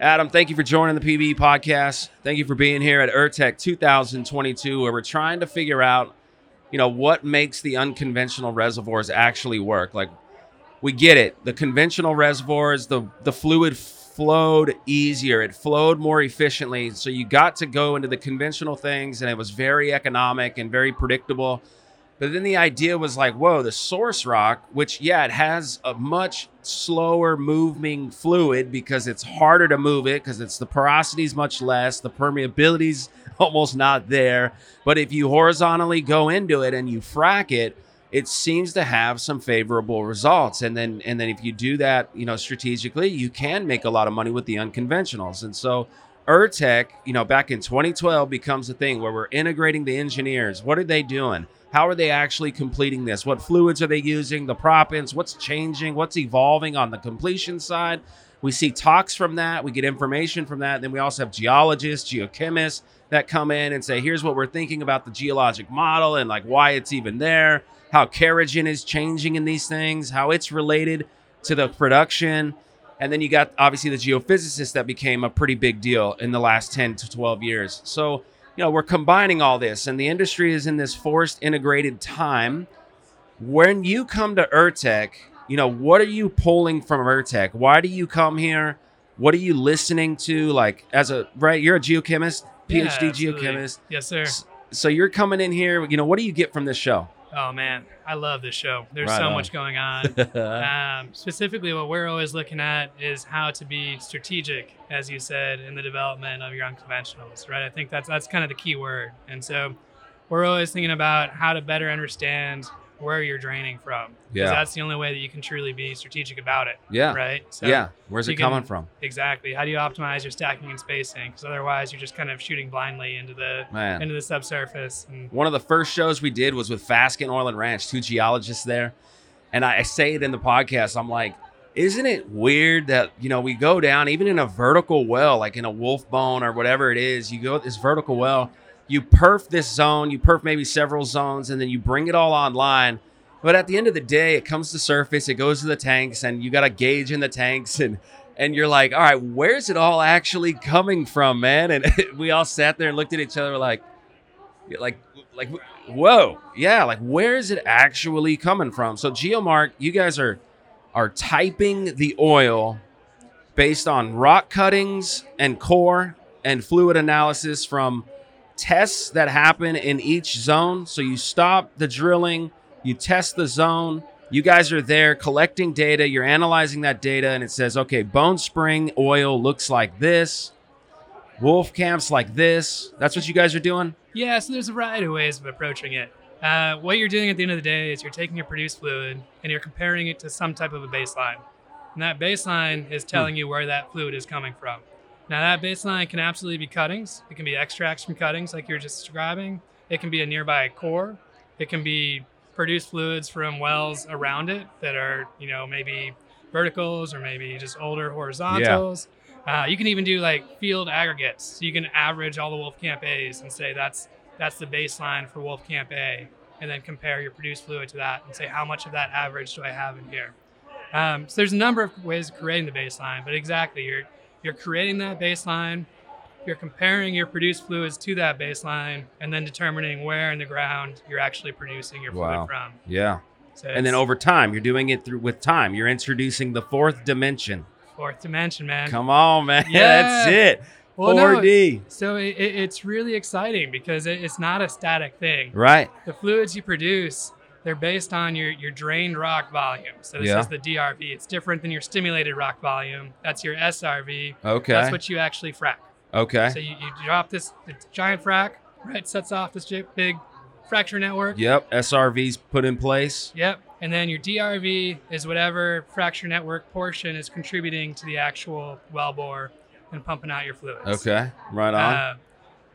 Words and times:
Adam, 0.00 0.30
thank 0.30 0.48
you 0.48 0.56
for 0.56 0.62
joining 0.62 0.98
the 0.98 1.18
PBE 1.18 1.36
podcast. 1.36 2.08
Thank 2.24 2.38
you 2.38 2.46
for 2.46 2.54
being 2.54 2.80
here 2.80 3.02
at 3.02 3.12
URTeC 3.12 3.58
2022, 3.58 4.80
where 4.80 4.90
we're 4.90 5.02
trying 5.02 5.40
to 5.40 5.46
figure 5.46 5.82
out, 5.82 6.16
you 6.70 6.78
know, 6.78 6.88
what 6.88 7.22
makes 7.22 7.60
the 7.60 7.76
unconventional 7.76 8.50
reservoirs 8.50 9.10
actually 9.10 9.58
work. 9.58 9.92
Like, 9.92 10.08
we 10.80 10.92
get 10.92 11.18
it. 11.18 11.36
The 11.44 11.52
conventional 11.52 12.14
reservoirs, 12.14 12.86
the 12.86 13.02
the 13.24 13.32
fluid 13.32 13.76
flowed 13.76 14.74
easier. 14.86 15.42
It 15.42 15.54
flowed 15.54 15.98
more 15.98 16.22
efficiently. 16.22 16.92
So 16.92 17.10
you 17.10 17.26
got 17.26 17.56
to 17.56 17.66
go 17.66 17.96
into 17.96 18.08
the 18.08 18.16
conventional 18.16 18.76
things, 18.76 19.20
and 19.20 19.30
it 19.30 19.36
was 19.36 19.50
very 19.50 19.92
economic 19.92 20.56
and 20.56 20.70
very 20.70 20.94
predictable. 20.94 21.60
But 22.20 22.34
then 22.34 22.42
the 22.42 22.58
idea 22.58 22.98
was 22.98 23.16
like, 23.16 23.34
whoa, 23.34 23.62
the 23.62 23.72
source 23.72 24.26
rock, 24.26 24.68
which, 24.74 25.00
yeah, 25.00 25.24
it 25.24 25.30
has 25.30 25.80
a 25.82 25.94
much 25.94 26.50
slower 26.60 27.34
moving 27.34 28.10
fluid 28.10 28.70
because 28.70 29.06
it's 29.06 29.22
harder 29.22 29.66
to 29.68 29.78
move 29.78 30.06
it 30.06 30.22
because 30.22 30.38
it's 30.38 30.58
the 30.58 30.66
porosity 30.66 31.24
is 31.24 31.34
much 31.34 31.62
less, 31.62 31.98
the 31.98 32.10
permeability's 32.10 33.08
almost 33.38 33.74
not 33.74 34.10
there. 34.10 34.52
But 34.84 34.98
if 34.98 35.14
you 35.14 35.30
horizontally 35.30 36.02
go 36.02 36.28
into 36.28 36.60
it 36.60 36.74
and 36.74 36.90
you 36.90 37.00
frack 37.00 37.50
it, 37.52 37.74
it 38.12 38.28
seems 38.28 38.74
to 38.74 38.84
have 38.84 39.18
some 39.18 39.40
favorable 39.40 40.04
results. 40.04 40.60
And 40.60 40.76
then 40.76 41.00
and 41.06 41.18
then 41.18 41.30
if 41.30 41.42
you 41.42 41.52
do 41.52 41.78
that, 41.78 42.10
you 42.12 42.26
know, 42.26 42.36
strategically, 42.36 43.08
you 43.08 43.30
can 43.30 43.66
make 43.66 43.86
a 43.86 43.90
lot 43.90 44.08
of 44.08 44.12
money 44.12 44.30
with 44.30 44.44
the 44.44 44.56
unconventionals. 44.56 45.42
And 45.42 45.56
so 45.56 45.86
URTeC, 46.28 46.88
you 47.06 47.14
know, 47.14 47.24
back 47.24 47.50
in 47.50 47.60
2012 47.60 48.28
becomes 48.28 48.68
a 48.68 48.74
thing 48.74 49.00
where 49.00 49.12
we're 49.12 49.28
integrating 49.30 49.84
the 49.84 49.96
engineers. 49.96 50.62
What 50.62 50.78
are 50.78 50.84
they 50.84 51.02
doing? 51.02 51.46
How 51.72 51.86
are 51.86 51.94
they 51.94 52.10
actually 52.10 52.50
completing 52.50 53.04
this? 53.04 53.24
What 53.24 53.40
fluids 53.40 53.80
are 53.80 53.86
they 53.86 53.98
using? 53.98 54.46
The 54.46 54.56
proppants, 54.56 55.14
what's 55.14 55.34
changing? 55.34 55.94
What's 55.94 56.16
evolving 56.16 56.76
on 56.76 56.90
the 56.90 56.98
completion 56.98 57.60
side? 57.60 58.00
We 58.42 58.50
see 58.50 58.70
talks 58.70 59.14
from 59.14 59.36
that. 59.36 59.62
We 59.62 59.70
get 59.70 59.84
information 59.84 60.46
from 60.46 60.60
that. 60.60 60.80
Then 60.80 60.90
we 60.90 60.98
also 60.98 61.24
have 61.24 61.32
geologists, 61.32 62.10
geochemists 62.12 62.82
that 63.10 63.28
come 63.28 63.50
in 63.50 63.72
and 63.72 63.84
say, 63.84 64.00
here's 64.00 64.24
what 64.24 64.34
we're 64.34 64.46
thinking 64.46 64.82
about 64.82 65.04
the 65.04 65.10
geologic 65.10 65.70
model 65.70 66.16
and 66.16 66.28
like 66.28 66.44
why 66.44 66.72
it's 66.72 66.92
even 66.92 67.18
there, 67.18 67.62
how 67.92 68.06
kerogen 68.06 68.66
is 68.66 68.82
changing 68.82 69.36
in 69.36 69.44
these 69.44 69.68
things, 69.68 70.10
how 70.10 70.30
it's 70.30 70.50
related 70.50 71.06
to 71.44 71.54
the 71.54 71.68
production. 71.68 72.54
And 72.98 73.12
then 73.12 73.20
you 73.20 73.28
got 73.28 73.52
obviously 73.58 73.90
the 73.90 73.96
geophysicists 73.96 74.72
that 74.72 74.86
became 74.86 75.22
a 75.22 75.30
pretty 75.30 75.54
big 75.54 75.80
deal 75.80 76.14
in 76.14 76.32
the 76.32 76.40
last 76.40 76.72
10 76.72 76.96
to 76.96 77.10
12 77.10 77.42
years. 77.42 77.80
So 77.84 78.24
you 78.60 78.66
know, 78.66 78.70
we're 78.70 78.82
combining 78.82 79.40
all 79.40 79.58
this, 79.58 79.86
and 79.86 79.98
the 79.98 80.06
industry 80.06 80.52
is 80.52 80.66
in 80.66 80.76
this 80.76 80.94
forced 80.94 81.38
integrated 81.40 81.98
time. 81.98 82.66
When 83.40 83.84
you 83.84 84.04
come 84.04 84.36
to 84.36 84.46
URTeC, 84.52 85.12
you 85.48 85.56
know, 85.56 85.66
what 85.66 86.02
are 86.02 86.04
you 86.04 86.28
pulling 86.28 86.82
from 86.82 87.00
URTeC? 87.00 87.54
Why 87.54 87.80
do 87.80 87.88
you 87.88 88.06
come 88.06 88.36
here? 88.36 88.76
What 89.16 89.32
are 89.32 89.38
you 89.38 89.54
listening 89.54 90.14
to? 90.28 90.52
Like, 90.52 90.84
as 90.92 91.10
a 91.10 91.26
right, 91.36 91.62
you're 91.62 91.76
a 91.76 91.80
geochemist, 91.80 92.44
PhD 92.68 93.00
Yeah, 93.00 93.32
geochemist. 93.32 93.78
Yes, 93.88 94.06
sir. 94.06 94.26
So 94.72 94.88
you're 94.88 95.08
coming 95.08 95.40
in 95.40 95.52
here. 95.52 95.86
You 95.86 95.96
know, 95.96 96.04
what 96.04 96.18
do 96.18 96.24
you 96.26 96.32
get 96.32 96.52
from 96.52 96.66
this 96.66 96.76
show? 96.76 97.08
Oh 97.36 97.52
man, 97.52 97.84
I 98.06 98.14
love 98.14 98.42
this 98.42 98.54
show. 98.54 98.86
There's 98.92 99.08
Right 99.08 99.18
so 99.18 99.26
on. 99.28 99.34
much 99.34 99.52
going 99.52 99.76
on. 99.76 100.06
um, 100.36 101.08
specifically, 101.12 101.72
what 101.72 101.88
we're 101.88 102.08
always 102.08 102.34
looking 102.34 102.58
at 102.60 102.92
is 103.00 103.22
how 103.24 103.50
to 103.52 103.64
be 103.64 103.98
strategic, 104.00 104.74
as 104.90 105.08
you 105.08 105.20
said, 105.20 105.60
in 105.60 105.74
the 105.74 105.82
development 105.82 106.42
of 106.42 106.54
your 106.54 106.66
unconventionals. 106.66 107.48
Right? 107.48 107.62
I 107.64 107.70
think 107.70 107.90
that's 107.90 108.08
that's 108.08 108.26
kind 108.26 108.42
of 108.42 108.48
the 108.50 108.56
key 108.56 108.74
word. 108.76 109.12
And 109.28 109.44
so, 109.44 109.74
we're 110.28 110.44
always 110.44 110.72
thinking 110.72 110.90
about 110.90 111.30
how 111.30 111.52
to 111.52 111.60
better 111.60 111.88
understand 111.90 112.66
where 113.00 113.22
you're 113.22 113.38
draining 113.38 113.78
from. 113.78 114.12
Yeah. 114.32 114.50
That's 114.50 114.74
the 114.74 114.80
only 114.80 114.96
way 114.96 115.12
that 115.12 115.18
you 115.18 115.28
can 115.28 115.40
truly 115.40 115.72
be 115.72 115.94
strategic 115.94 116.38
about 116.38 116.68
it. 116.68 116.76
yeah, 116.90 117.14
Right. 117.14 117.42
So 117.50 117.66
yeah. 117.66 117.88
Where's 118.08 118.28
it 118.28 118.36
coming 118.36 118.62
from? 118.62 118.86
Exactly. 119.02 119.54
How 119.54 119.64
do 119.64 119.70
you 119.70 119.76
optimize 119.78 120.22
your 120.24 120.30
stacking 120.30 120.70
and 120.70 120.78
spacing? 120.78 121.30
Because 121.30 121.44
otherwise, 121.44 121.92
you're 121.92 122.00
just 122.00 122.14
kind 122.16 122.30
of 122.30 122.40
shooting 122.40 122.70
blindly 122.70 123.16
into 123.16 123.34
the 123.34 123.66
Man. 123.72 124.02
into 124.02 124.14
the 124.14 124.22
subsurface. 124.22 125.06
And 125.10 125.30
One 125.32 125.46
of 125.46 125.52
the 125.52 125.60
first 125.60 125.92
shows 125.92 126.20
we 126.22 126.30
did 126.30 126.54
was 126.54 126.70
with 126.70 126.86
Fasken 126.86 127.28
Oil 127.28 127.48
and 127.48 127.56
Ranch, 127.56 127.88
two 127.88 128.00
geologists 128.00 128.64
there. 128.64 128.94
And 129.52 129.64
I, 129.64 129.78
I 129.78 129.82
say 129.82 130.14
it 130.14 130.22
in 130.22 130.30
the 130.30 130.38
podcast, 130.38 130.96
I'm 130.96 131.08
like, 131.08 131.34
isn't 131.74 132.06
it 132.06 132.28
weird 132.28 132.88
that, 132.88 133.12
you 133.20 133.28
know, 133.28 133.40
we 133.40 133.54
go 133.54 133.80
down, 133.80 134.08
even 134.08 134.26
in 134.26 134.38
a 134.38 134.46
vertical 134.46 135.06
well, 135.06 135.38
like 135.38 135.56
in 135.56 135.64
a 135.64 135.72
Wolfbone 135.72 136.42
or 136.42 136.52
whatever 136.52 136.90
it 136.90 136.98
is, 136.98 137.32
you 137.32 137.40
go 137.40 137.58
this 137.58 137.76
vertical 137.76 138.16
well, 138.16 138.50
you 138.90 139.00
perf 139.00 139.48
this 139.48 139.70
zone, 139.70 140.10
you 140.10 140.18
perf 140.18 140.42
maybe 140.42 140.64
several 140.64 141.04
zones, 141.04 141.50
and 141.50 141.60
then 141.60 141.68
you 141.68 141.78
bring 141.78 142.08
it 142.08 142.14
all 142.14 142.32
online. 142.32 142.98
But 143.42 143.54
at 143.54 143.66
the 143.66 143.78
end 143.78 143.86
of 143.86 143.94
the 143.94 144.00
day, 144.00 144.34
it 144.34 144.44
comes 144.44 144.72
to 144.72 144.78
surface, 144.78 145.28
it 145.28 145.34
goes 145.34 145.60
to 145.60 145.66
the 145.66 145.76
tanks, 145.76 146.24
and 146.24 146.42
you 146.42 146.50
got 146.50 146.64
a 146.64 146.70
gauge 146.70 147.12
in 147.12 147.20
the 147.20 147.28
tanks, 147.28 147.80
and 147.80 147.98
and 148.36 148.54
you're 148.54 148.68
like, 148.68 148.92
all 148.92 149.00
right, 149.00 149.20
where's 149.20 149.70
it 149.70 149.76
all 149.76 150.00
actually 150.00 150.54
coming 150.54 151.06
from, 151.06 151.40
man? 151.40 151.70
And 151.70 151.84
we 152.16 152.30
all 152.30 152.44
sat 152.44 152.78
there 152.78 152.88
and 152.88 152.96
looked 152.96 153.12
at 153.12 153.20
each 153.20 153.36
other 153.36 153.56
like, 153.56 153.82
like 154.78 154.98
like 155.34 155.48
whoa 155.88 156.38
yeah 156.54 156.84
like 156.84 156.98
where 156.98 157.36
is 157.36 157.50
it 157.50 157.62
actually 157.64 158.36
coming 158.36 158.70
from 158.70 158.96
so 158.96 159.10
geomark 159.10 159.70
you 159.78 159.90
guys 159.90 160.18
are 160.18 160.38
are 160.94 161.08
typing 161.08 161.96
the 161.96 162.14
oil 162.18 162.78
based 163.54 163.88
on 163.88 164.14
rock 164.14 164.50
cuttings 164.50 165.24
and 165.38 165.58
core 165.58 166.14
and 166.44 166.64
fluid 166.64 166.96
analysis 166.96 167.64
from 167.64 168.04
tests 168.60 169.10
that 169.10 169.28
happen 169.28 169.74
in 169.74 169.98
each 170.00 170.36
zone 170.36 170.86
so 170.86 171.00
you 171.00 171.16
stop 171.16 171.70
the 171.78 171.88
drilling 171.88 172.50
you 172.82 172.92
test 172.94 173.34
the 173.36 173.46
zone 173.46 174.02
you 174.30 174.42
guys 174.42 174.70
are 174.70 174.82
there 174.82 175.14
collecting 175.14 175.72
data 175.72 176.06
you're 176.06 176.24
analyzing 176.24 176.82
that 176.82 177.00
data 177.00 177.28
and 177.30 177.42
it 177.42 177.50
says 177.50 177.76
okay 177.76 178.02
bone 178.02 178.36
spring 178.36 178.92
oil 178.98 179.40
looks 179.40 179.70
like 179.70 179.98
this 179.98 180.52
Wolfcamp's 181.40 182.10
like 182.10 182.34
this 182.34 182.92
that's 182.98 183.16
what 183.16 183.26
you 183.26 183.32
guys 183.32 183.54
are 183.54 183.60
doing 183.60 183.94
Yeah, 184.12 184.38
so 184.40 184.52
there's 184.52 184.68
a 184.68 184.72
variety 184.72 185.06
of 185.06 185.12
ways 185.12 185.38
of 185.38 185.46
approaching 185.46 185.92
it. 185.94 186.12
Uh, 186.42 186.76
what 186.76 186.98
you're 186.98 187.08
doing 187.08 187.30
at 187.30 187.36
the 187.36 187.42
end 187.42 187.52
of 187.52 187.58
the 187.58 187.62
day 187.62 187.92
is 187.92 188.02
you're 188.02 188.10
taking 188.10 188.36
your 188.36 188.46
produced 188.46 188.80
fluid 188.80 189.20
and 189.42 189.50
you're 189.50 189.60
comparing 189.60 190.08
it 190.08 190.18
to 190.18 190.28
some 190.30 190.52
type 190.54 190.72
of 190.72 190.82
a 190.82 190.88
baseline. 190.88 191.36
And 191.94 192.02
that 192.02 192.18
baseline 192.18 192.90
is 192.90 193.04
telling 193.04 193.36
you 193.36 193.46
where 193.46 193.66
that 193.66 193.92
fluid 193.92 194.14
is 194.14 194.26
coming 194.26 194.54
from. 194.58 194.80
Now, 195.30 195.40
that 195.40 195.62
baseline 195.62 196.08
can 196.08 196.18
absolutely 196.18 196.58
be 196.58 196.66
cuttings. 196.66 197.22
It 197.30 197.36
can 197.36 197.44
be 197.44 197.56
extracts 197.56 198.02
from 198.02 198.16
cuttings, 198.16 198.52
like 198.52 198.68
you're 198.68 198.78
just 198.78 198.98
describing. 198.98 199.62
It 199.88 200.00
can 200.00 200.10
be 200.10 200.22
a 200.22 200.26
nearby 200.26 200.68
core. 200.70 201.16
It 201.60 201.68
can 201.68 201.84
be 201.84 202.26
produced 202.54 202.90
fluids 202.90 203.28
from 203.28 203.60
wells 203.60 204.08
around 204.10 204.50
it 204.50 204.66
that 204.80 204.96
are, 204.96 205.28
you 205.38 205.46
know, 205.46 205.68
maybe 205.68 206.12
verticals 206.52 207.14
or 207.14 207.20
maybe 207.20 207.56
just 207.58 207.80
older 207.80 208.10
horizontals. 208.10 209.06
Uh, 209.46 209.66
you 209.68 209.76
can 209.76 209.86
even 209.86 210.02
do 210.02 210.18
like 210.20 210.58
field 210.58 210.88
aggregates. 210.88 211.44
So 211.44 211.64
you 211.64 211.72
can 211.72 211.86
average 211.94 212.36
all 212.36 212.50
the 212.50 212.56
Wolfcamp 212.56 213.04
A's 213.04 213.40
and 213.40 213.52
say 213.52 213.72
that's 213.72 214.08
that's 214.36 214.58
the 214.58 214.66
baseline 214.66 215.28
for 215.28 215.40
Wolfcamp 215.40 215.92
A, 215.92 216.26
and 216.60 216.68
then 216.68 216.80
compare 216.80 217.20
your 217.20 217.30
produced 217.30 217.66
fluid 217.66 217.88
to 217.90 217.98
that 217.98 218.24
and 218.26 218.34
say 218.34 218.46
how 218.46 218.64
much 218.64 218.84
of 218.84 218.92
that 218.92 219.10
average 219.10 219.54
do 219.54 219.62
I 219.62 219.70
have 219.70 219.96
in 219.96 220.08
here. 220.08 220.34
Um, 220.92 221.28
so 221.28 221.36
there's 221.36 221.52
a 221.52 221.56
number 221.56 221.82
of 221.82 222.04
ways 222.04 222.30
of 222.30 222.36
creating 222.36 222.66
the 222.66 222.72
baseline, 222.72 223.24
but 223.24 223.34
exactly 223.34 223.84
you're 223.84 224.02
you're 224.42 224.54
creating 224.54 224.98
that 224.98 225.20
baseline, 225.20 225.84
you're 226.46 226.56
comparing 226.56 227.14
your 227.14 227.26
produced 227.26 227.66
fluids 227.66 227.96
to 227.98 228.14
that 228.16 228.38
baseline, 228.38 229.04
and 229.20 229.32
then 229.32 229.44
determining 229.44 230.04
where 230.04 230.32
in 230.32 230.38
the 230.38 230.44
ground 230.46 231.02
you're 231.08 231.18
actually 231.18 231.52
producing 231.52 232.02
your 232.02 232.12
Wow. 232.12 232.46
fluid 232.46 232.48
from. 232.48 232.72
yeah 232.86 233.18
So 233.54 233.68
and 233.68 233.84
then 233.84 233.94
over 233.94 234.14
time 234.16 234.52
you're 234.52 234.62
doing 234.62 234.88
it 234.88 235.04
through 235.04 235.18
with 235.18 235.40
time 235.40 235.74
you're 235.74 235.88
introducing 235.88 236.52
the 236.54 236.62
fourth 236.62 237.04
dimension 237.04 237.66
fourth 237.96 238.20
dimension, 238.22 238.66
man. 238.66 238.88
come 238.88 239.10
on 239.10 239.46
man 239.46 239.64
Yeah. 239.68 240.02
that's 240.02 240.28
it 240.28 240.62
Well, 240.96 241.14
no, 241.16 241.24
4d 241.36 241.82
So 241.88 242.16
it, 242.16 242.36
it- 242.38 242.54
it's 242.56 242.84
really 242.84 243.14
exciting 243.14 243.70
because 243.70 244.06
it, 244.06 244.22
it's 244.24 244.38
not 244.38 244.62
a 244.62 244.68
static 244.68 245.18
thing. 245.18 245.50
right 245.52 245.90
The 246.06 246.14
fluids 246.14 246.56
you 246.56 246.62
produce, 246.62 247.32
they're 247.62 247.74
based 247.74 248.12
on 248.12 248.34
your, 248.34 248.50
your 248.50 248.70
drained 248.70 249.18
rock 249.18 249.50
volume. 249.52 249.94
So 250.02 250.18
this 250.18 250.28
Yeah. 250.28 250.40
is 250.40 250.48
the 250.48 250.58
DRV. 250.58 251.12
It's 251.12 251.26
different 251.26 251.62
than 251.62 251.70
your 251.70 251.80
stimulated 251.82 252.36
rock 252.36 252.60
volume. 252.60 253.12
That's 253.22 253.44
your 253.44 253.54
SRV. 253.56 254.34
okay 254.44 254.72
That's 254.72 254.90
what 254.92 255.08
you 255.08 255.18
actually 255.18 255.52
frack. 255.52 255.76
okay 256.14 256.50
So 256.50 256.58
you, 256.58 256.70
you 256.70 256.90
drop 257.04 257.28
this 257.30 257.52
a 257.68 257.72
giant 257.92 258.22
frac, 258.24 258.52
right? 258.84 259.06
Sets 259.06 259.30
off 259.32 259.52
this 259.52 259.70
big 259.94 260.16
fracture 260.68 260.98
network. 261.00 261.36
yep 261.36 261.68
srv's 261.70 262.36
put 262.36 262.64
in 262.64 262.76
place 262.76 263.32
Yep. 263.34 263.60
And 263.82 263.90
then 263.92 264.08
your 264.10 264.18
DRV 264.20 264.98
is 265.10 265.26
whatever 265.26 265.84
fracture 265.94 266.28
network 266.28 266.70
portion 266.72 267.16
is 267.16 267.28
contributing 267.30 267.94
to 267.94 268.04
the 268.06 268.18
actual 268.18 268.78
wellbore 268.94 269.48
and 269.90 270.04
pumping 270.04 270.30
out 270.30 270.44
your 270.46 270.54
fluids. 270.54 270.86
okay 270.86 271.30
right 271.52 271.74
on 271.74 271.94
Uh, 271.94 272.14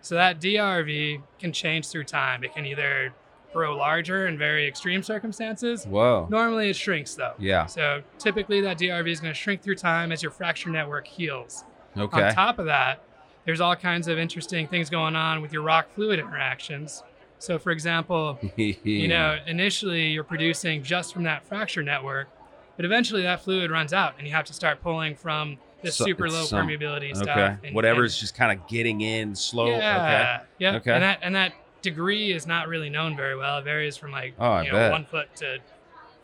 so 0.01 0.15
that 0.15 0.39
DRV 0.41 1.21
can 1.39 1.51
change 1.53 1.87
through 1.87 2.03
time. 2.03 2.43
It 2.43 2.53
can 2.53 2.65
either 2.65 3.13
grow 3.55 3.75
larger 3.77 4.27
in 4.27 4.37
very 4.37 4.67
extreme 4.67 5.01
circumstances. 5.01 5.85
whoa 5.87 6.27
Normally 6.29 6.69
it 6.69 6.75
shrinks 6.75 7.15
though. 7.15 7.33
Yeah. 7.39 7.65
So 7.67 8.01
typically 8.19 8.59
that 8.61 8.77
DRV 8.77 9.09
is 9.09 9.19
going 9.21 9.33
to 9.33 9.39
shrink 9.39 9.61
through 9.63 9.75
time 9.75 10.11
as 10.11 10.21
your 10.21 10.31
fracture 10.31 10.69
network 10.69 11.07
heals. 11.07 11.63
okay 11.97 12.23
On 12.23 12.33
top 12.33 12.59
of 12.59 12.65
that, 12.65 13.01
there's 13.45 13.61
all 13.61 13.75
kinds 13.75 14.07
of 14.09 14.17
interesting 14.17 14.67
things 14.67 14.89
going 14.89 15.15
on 15.15 15.41
with 15.41 15.53
your 15.53 15.61
rock 15.61 15.87
fluid 15.95 16.19
interactions. 16.19 17.01
So 17.39 17.57
for 17.57 17.71
example, 17.71 18.37
you 18.57 19.07
know, 19.07 19.37
initially 19.47 20.07
you're 20.07 20.23
producing 20.25 20.83
just 20.83 21.13
from 21.13 21.23
that 21.23 21.45
fracture 21.47 21.81
network, 21.83 22.27
but 22.75 22.83
eventually 22.85 23.21
that 23.23 23.41
fluid 23.41 23.71
runs 23.71 23.93
out 23.93 24.15
and 24.17 24.27
you 24.27 24.33
have 24.33 24.45
to 24.45 24.53
start 24.53 24.81
pulling 24.83 25.15
from 25.15 25.57
this 25.81 25.95
So 25.95 26.03
super 26.05 26.29
low 26.29 26.43
some- 26.43 26.67
permeability 26.67 27.15
stuff. 27.15 27.29
Okay. 27.37 27.55
and- 27.67 27.75
Whatever's 27.75 28.19
just 28.19 28.35
kind 28.35 28.51
of 28.59 28.67
getting 28.67 28.99
in 29.01 29.33
slow. 29.35 29.67
and, 29.67 29.75
Okay. 29.75 29.81
yeah, 29.83 30.39
yeah. 30.59 30.75
Okay. 30.77 30.91
And 30.93 31.03
that 31.03 31.19
and 31.21 31.35
that 31.35 31.53
degree 31.85 32.33
is 32.33 32.45
not 32.45 32.67
really 32.67 32.89
known 32.89 33.15
very 33.15 33.37
well. 33.37 33.59
It 33.59 33.63
varies 33.63 33.95
from 33.95 34.11
like 34.11 34.33
Oh, 34.37 34.59
you 34.59 34.67
know 34.71 34.77
bet. 34.77 34.91
one 34.91 35.05
foot 35.05 35.33
to 35.37 35.59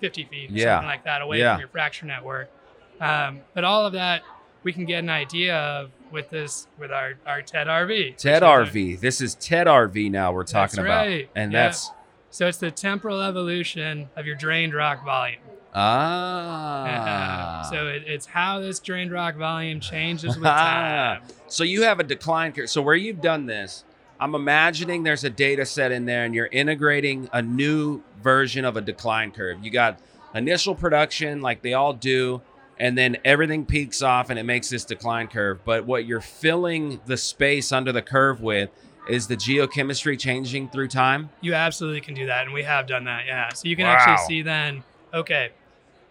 fifty 0.02 0.26
feet, 0.26 0.50
or 0.52 0.54
Yeah. 0.54 0.76
something 0.76 0.88
like 0.90 1.04
that, 1.06 1.22
away 1.22 1.40
Yeah. 1.40 1.54
from 1.54 1.60
your 1.62 1.70
fracture 1.70 2.06
network. 2.06 2.50
Um, 3.00 3.40
but 3.54 3.64
all 3.64 3.86
of 3.86 3.94
that 3.94 4.24
we 4.64 4.72
can 4.74 4.86
get 4.86 5.00
an 5.00 5.10
idea 5.10 5.56
of 5.58 5.90
with 6.12 6.30
this 6.30 6.68
with 6.78 6.92
our 6.92 7.14
our 7.26 7.42
TED 7.42 7.68
RV. 7.68 8.16
TED 8.18 8.44
RV. 8.44 9.00
This 9.00 9.22
is 9.22 9.34
TED 9.36 9.66
RV 9.68 10.10
now 10.12 10.32
we're 10.32 10.42
That's 10.42 10.52
talking 10.52 10.80
about. 10.82 11.08
right. 11.08 11.30
And 11.36 11.52
Yeah. 11.52 11.64
that's 11.64 11.90
So 12.30 12.48
it's 12.48 12.60
the 12.60 12.72
temporal 12.72 13.22
evolution 13.22 14.10
of 14.16 14.26
your 14.26 14.36
drained 14.36 14.74
rock 14.74 15.04
volume. 15.04 15.40
ah. 15.74 17.68
so 17.72 17.88
it, 17.88 18.04
it's 18.08 18.26
how 18.26 18.60
this 18.60 18.80
drained 18.80 19.12
rock 19.12 19.36
volume 19.36 19.80
changes 19.80 20.36
with 20.38 20.46
time. 20.48 21.22
So 21.48 21.64
you 21.64 21.84
have 21.84 22.00
a 22.00 22.04
decline 22.04 22.54
curve. 22.54 22.70
So 22.70 22.82
where 22.82 22.96
you've 22.96 23.22
done 23.22 23.46
this, 23.46 23.84
I'm 24.22 24.36
imagining 24.36 25.02
there's 25.02 25.24
a 25.24 25.32
data 25.32 25.66
set 25.66 25.92
in 25.92 26.06
there 26.06 26.24
and 26.26 26.36
you're 26.36 26.46
integrating 26.46 27.28
a 27.34 27.42
new 27.42 28.04
version 28.22 28.66
of 28.66 28.78
a 28.78 28.82
decline 28.82 29.32
curve. 29.32 29.58
You 29.64 29.72
got 29.72 30.00
initial 30.36 30.76
production 30.76 31.42
like 31.42 31.64
they 31.64 31.74
all 31.74 31.94
do, 31.94 32.42
and 32.80 32.96
then 32.96 33.18
everything 33.26 33.66
peaks 33.66 34.04
off 34.04 34.30
and 34.30 34.38
it 34.38 34.44
makes 34.44 34.70
this 34.70 34.86
decline 34.86 35.28
curve. 35.28 35.66
But 35.66 35.86
what 35.88 36.06
you're 36.06 36.22
filling 36.22 37.02
the 37.08 37.18
space 37.18 37.72
under 37.72 37.92
the 37.92 38.04
curve 38.04 38.42
with 38.42 38.70
is 39.10 39.26
the 39.26 39.36
geochemistry 39.36 40.20
changing 40.20 40.70
through 40.70 40.90
time. 40.90 41.32
You 41.42 41.56
absolutely 41.56 42.02
can 42.02 42.14
do 42.14 42.28
that, 42.28 42.46
and 42.46 42.54
we 42.54 42.62
have 42.62 42.86
done 42.86 43.06
that. 43.06 43.26
Yeah. 43.26 43.50
So 43.54 43.68
you 43.68 43.76
can 43.76 43.86
Wow. 43.88 43.94
actually 43.98 44.18
see 44.28 44.44
then, 44.44 44.84
okay, 45.12 45.50